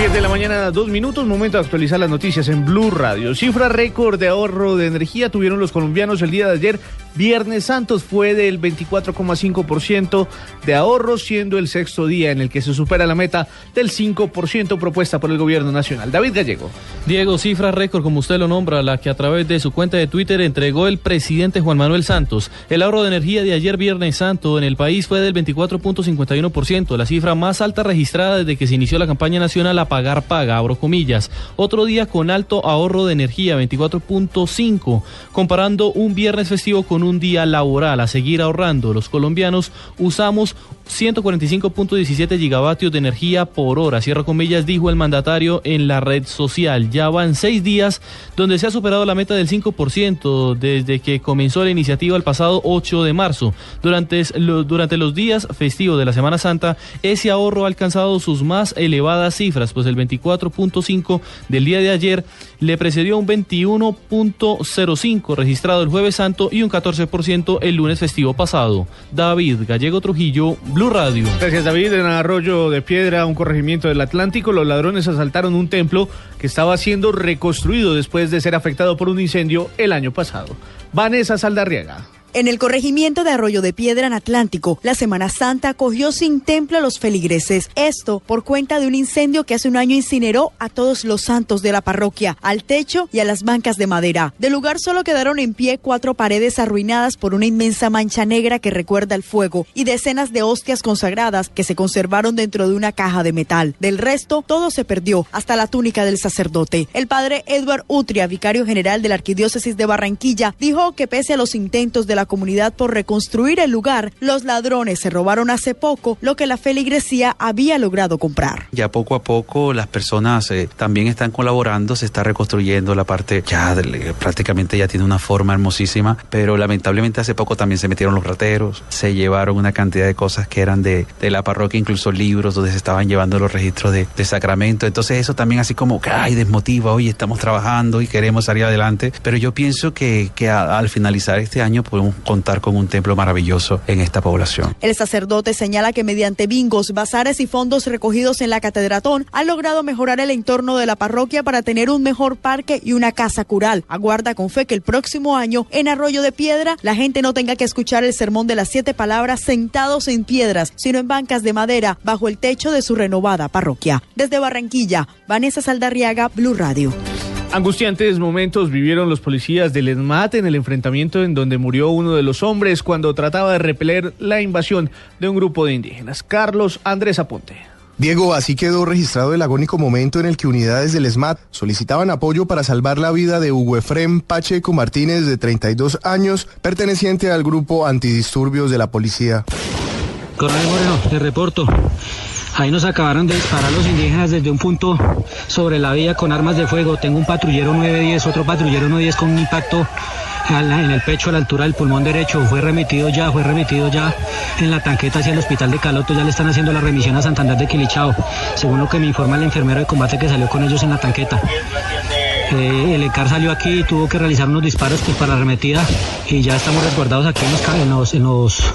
[0.00, 3.34] 10 de la mañana, dos minutos, momento de actualizar las noticias en Blue Radio.
[3.34, 6.80] Cifra récord de ahorro de energía tuvieron los colombianos el día de ayer.
[7.14, 10.28] Viernes Santos fue del 24,5%
[10.64, 14.78] de ahorro, siendo el sexto día en el que se supera la meta del 5%
[14.78, 16.12] propuesta por el gobierno nacional.
[16.12, 16.70] David Gallego.
[17.06, 20.06] Diego, cifra récord, como usted lo nombra, la que a través de su cuenta de
[20.06, 22.50] Twitter entregó el presidente Juan Manuel Santos.
[22.68, 27.06] El ahorro de energía de ayer Viernes Santo en el país fue del 24.51%, la
[27.06, 30.76] cifra más alta registrada desde que se inició la campaña nacional a pagar paga, abro
[30.76, 31.30] comillas.
[31.56, 37.46] Otro día con alto ahorro de energía, 24.5, comparando un viernes festivo con un día
[37.46, 38.00] laboral.
[38.00, 40.56] A seguir ahorrando, los colombianos usamos
[40.90, 46.90] 145.17 gigavatios de energía por hora, cierro comillas, dijo el mandatario en la red social.
[46.90, 48.02] Ya van seis días
[48.36, 52.60] donde se ha superado la meta del 5% desde que comenzó la iniciativa el pasado
[52.64, 53.54] 8 de marzo.
[53.82, 54.22] Durante,
[54.66, 59.36] durante los días festivos de la Semana Santa, ese ahorro ha alcanzado sus más elevadas
[59.36, 62.24] cifras, pues el 24.5 del día de ayer
[62.58, 66.89] le precedió un 21.05 registrado el jueves santo y un 14%
[67.62, 68.86] el lunes festivo pasado.
[69.12, 71.24] David Gallego Trujillo, Blue Radio.
[71.40, 71.92] Gracias David.
[71.92, 76.76] En Arroyo de Piedra, un corregimiento del Atlántico, los ladrones asaltaron un templo que estaba
[76.76, 80.56] siendo reconstruido después de ser afectado por un incendio el año pasado.
[80.92, 82.06] Vanessa Saldarriaga.
[82.32, 86.78] En el corregimiento de Arroyo de Piedra en Atlántico, la Semana Santa cogió sin templo
[86.78, 87.70] a los feligreses.
[87.74, 91.60] Esto por cuenta de un incendio que hace un año incineró a todos los santos
[91.60, 94.32] de la parroquia, al techo y a las bancas de madera.
[94.38, 98.70] Del lugar solo quedaron en pie cuatro paredes arruinadas por una inmensa mancha negra que
[98.70, 103.24] recuerda el fuego y decenas de hostias consagradas que se conservaron dentro de una caja
[103.24, 103.74] de metal.
[103.80, 106.86] Del resto, todo se perdió, hasta la túnica del sacerdote.
[106.92, 111.36] El padre Edward Utria, vicario general de la Arquidiócesis de Barranquilla, dijo que pese a
[111.36, 116.18] los intentos de la comunidad por reconstruir el lugar, los ladrones se robaron hace poco
[116.20, 118.66] lo que la feligresía había logrado comprar.
[118.72, 123.42] Ya poco a poco las personas eh, también están colaborando, se está reconstruyendo la parte,
[123.46, 128.14] ya de, prácticamente ya tiene una forma hermosísima, pero lamentablemente hace poco también se metieron
[128.14, 132.12] los rateros, se llevaron una cantidad de cosas que eran de, de la parroquia, incluso
[132.12, 136.00] libros donde se estaban llevando los registros de, de sacramento, entonces eso también así como
[136.10, 140.78] ay, desmotiva, hoy estamos trabajando y queremos salir adelante, pero yo pienso que, que a,
[140.78, 144.76] al finalizar este año podemos contar con un templo maravilloso en esta población.
[144.80, 149.82] El sacerdote señala que mediante bingos, bazares y fondos recogidos en la catedratón han logrado
[149.82, 153.84] mejorar el entorno de la parroquia para tener un mejor parque y una casa cural.
[153.88, 157.56] Aguarda con fe que el próximo año en Arroyo de Piedra la gente no tenga
[157.56, 161.52] que escuchar el sermón de las siete palabras sentados en piedras, sino en bancas de
[161.52, 164.02] madera bajo el techo de su renovada parroquia.
[164.14, 166.92] Desde Barranquilla, Vanessa Saldarriaga, Blue Radio.
[167.52, 172.22] Angustiantes momentos vivieron los policías del ESMAT en el enfrentamiento en donde murió uno de
[172.22, 174.88] los hombres cuando trataba de repeler la invasión
[175.18, 176.22] de un grupo de indígenas.
[176.22, 177.56] Carlos Andrés Aponte.
[177.98, 182.46] Diego, así quedó registrado el agónico momento en el que unidades del ESMAT solicitaban apoyo
[182.46, 187.84] para salvar la vida de Hugo Efrem Pacheco Martínez, de 32 años, perteneciente al grupo
[187.84, 189.44] antidisturbios de la policía.
[190.36, 191.66] Correo, Moreno, te reporto.
[192.60, 194.98] Ahí nos acabaron de disparar los indígenas desde un punto
[195.46, 196.98] sobre la vía con armas de fuego.
[196.98, 199.86] Tengo un patrullero 910, otro patrullero 910 con un impacto
[200.50, 202.44] en el pecho a la altura del pulmón derecho.
[202.44, 204.14] Fue remitido ya, fue remitido ya
[204.58, 206.12] en la tanqueta hacia el hospital de Caloto.
[206.12, 208.14] Ya le están haciendo la remisión a Santander de Quilichao,
[208.56, 210.98] según lo que me informa el enfermero de combate que salió con ellos en la
[210.98, 211.40] tanqueta.
[212.52, 215.82] Eh, el ECAR salió aquí y tuvo que realizar unos disparos pues, para arremetida
[216.28, 217.52] y ya estamos resguardados aquí en
[217.90, 218.74] los, en en los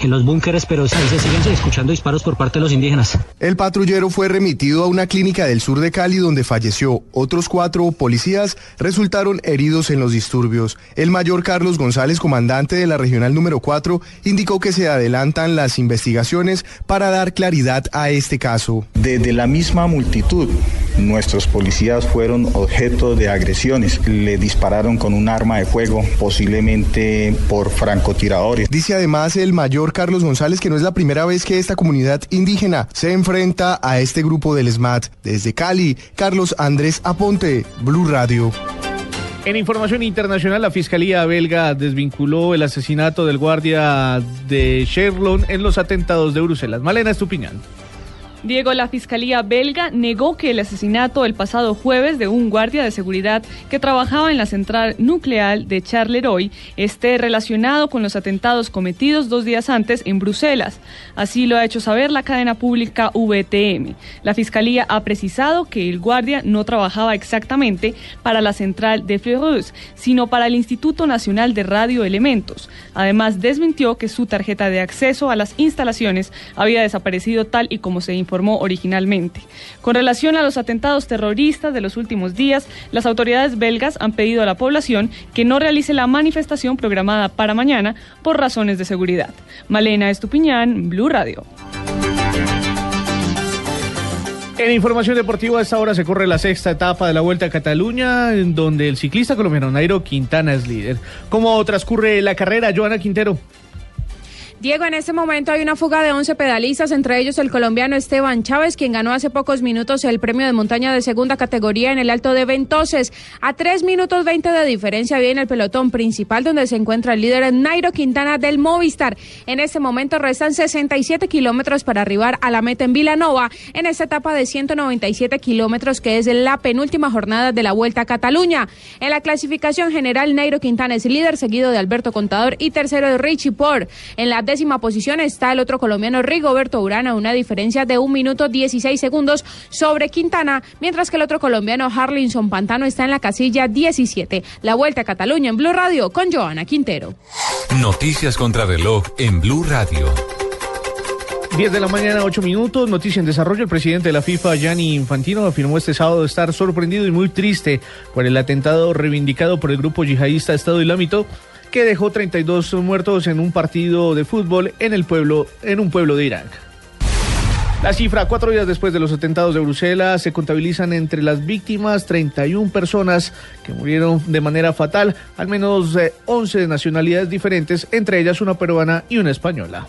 [0.00, 3.18] en los búnkeres, pero ahí se siguen escuchando disparos por parte de los indígenas.
[3.40, 7.02] El patrullero fue remitido a una clínica del sur de Cali donde falleció.
[7.12, 10.76] Otros cuatro policías resultaron heridos en los disturbios.
[10.96, 15.78] El mayor Carlos González, comandante de la regional número 4, indicó que se adelantan las
[15.78, 18.86] investigaciones para dar claridad a este caso.
[18.94, 20.48] Desde la misma multitud,
[20.98, 24.06] nuestros policías fueron objeto de agresiones.
[24.06, 28.68] Le dispararon con un arma de fuego, posiblemente por francotiradores.
[28.70, 32.22] Dice además el mayor Carlos González que no es la primera vez que esta comunidad
[32.30, 35.06] indígena se enfrenta a este grupo del SMAT.
[35.22, 38.52] Desde Cali, Carlos Andrés Aponte, Blue Radio.
[39.44, 45.76] En información internacional, la Fiscalía belga desvinculó el asesinato del guardia de Sherlon en los
[45.76, 46.80] atentados de Bruselas.
[46.80, 47.60] Malena Estupiñán.
[48.44, 52.90] Diego, la Fiscalía belga negó que el asesinato el pasado jueves de un guardia de
[52.90, 59.30] seguridad que trabajaba en la central nuclear de Charleroi esté relacionado con los atentados cometidos
[59.30, 60.78] dos días antes en Bruselas.
[61.16, 63.94] Así lo ha hecho saber la cadena pública VTM.
[64.22, 69.72] La Fiscalía ha precisado que el guardia no trabajaba exactamente para la central de Fleurus,
[69.94, 72.68] sino para el Instituto Nacional de Radioelementos.
[72.92, 78.02] Además, desmintió que su tarjeta de acceso a las instalaciones había desaparecido tal y como
[78.02, 79.40] se informó originalmente.
[79.80, 84.42] Con relación a los atentados terroristas de los últimos días, las autoridades belgas han pedido
[84.42, 89.34] a la población que no realice la manifestación programada para mañana por razones de seguridad.
[89.68, 91.44] Malena Estupiñán, Blue Radio.
[94.56, 97.50] En información deportiva, a esta hora se corre la sexta etapa de la Vuelta a
[97.50, 100.96] Cataluña, en donde el ciclista colombiano Nairo Quintana es líder.
[101.28, 103.36] ¿Cómo transcurre la carrera, Joana Quintero?
[104.64, 108.42] Diego, en este momento hay una fuga de 11 pedalistas, entre ellos el colombiano Esteban
[108.42, 112.08] Chávez, quien ganó hace pocos minutos el premio de montaña de segunda categoría en el
[112.08, 113.12] Alto de Ventoses.
[113.42, 117.52] A 3 minutos 20 de diferencia viene el pelotón principal, donde se encuentra el líder
[117.52, 119.18] Nairo Quintana del Movistar.
[119.44, 124.04] En este momento restan 67 kilómetros para arribar a la meta en Vilanova, en esta
[124.04, 128.70] etapa de 197 kilómetros, que es la penúltima jornada de la Vuelta a Cataluña.
[129.00, 133.18] En la clasificación general, Nairo Quintana es líder, seguido de Alberto Contador y tercero de
[133.18, 133.90] Richie Port.
[134.16, 138.48] En la décima posición está el otro colombiano Rigoberto Urana, una diferencia de un minuto
[138.48, 143.66] 16 segundos sobre Quintana, mientras que el otro colombiano Harlinson Pantano está en la casilla
[143.66, 144.44] 17.
[144.62, 147.14] La vuelta a Cataluña en Blue Radio con Joana Quintero.
[147.80, 150.06] Noticias contra reloj en Blue Radio.
[151.56, 152.88] 10 de la mañana, 8 minutos.
[152.88, 153.64] Noticia en desarrollo.
[153.64, 157.80] El presidente de la FIFA, Gianni Infantino, afirmó este sábado estar sorprendido y muy triste
[158.12, 161.26] por el atentado reivindicado por el grupo yihadista Estado Islámico
[161.74, 166.14] que dejó 32 muertos en un partido de fútbol en el pueblo, en un pueblo
[166.14, 166.46] de Irak.
[167.82, 172.06] La cifra, cuatro días después de los atentados de Bruselas, se contabilizan entre las víctimas
[172.06, 173.32] 31 personas
[173.64, 178.54] que murieron de manera fatal, al menos 11 eh, de nacionalidades diferentes, entre ellas una
[178.54, 179.84] peruana y una española.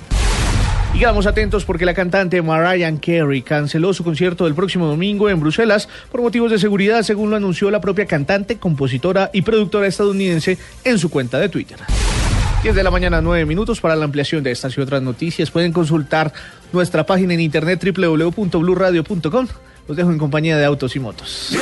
[0.95, 5.41] Y quedamos atentos porque la cantante Mariah Carey canceló su concierto del próximo domingo en
[5.41, 10.57] Bruselas por motivos de seguridad, según lo anunció la propia cantante, compositora y productora estadounidense
[10.85, 11.77] en su cuenta de Twitter.
[12.63, 15.51] 10 de la mañana, 9 minutos para la ampliación de estas y otras noticias.
[15.51, 16.31] Pueden consultar
[16.71, 19.47] nuestra página en internet www.bluradio.com.
[19.89, 21.57] Los dejo en compañía de Autos y Motos.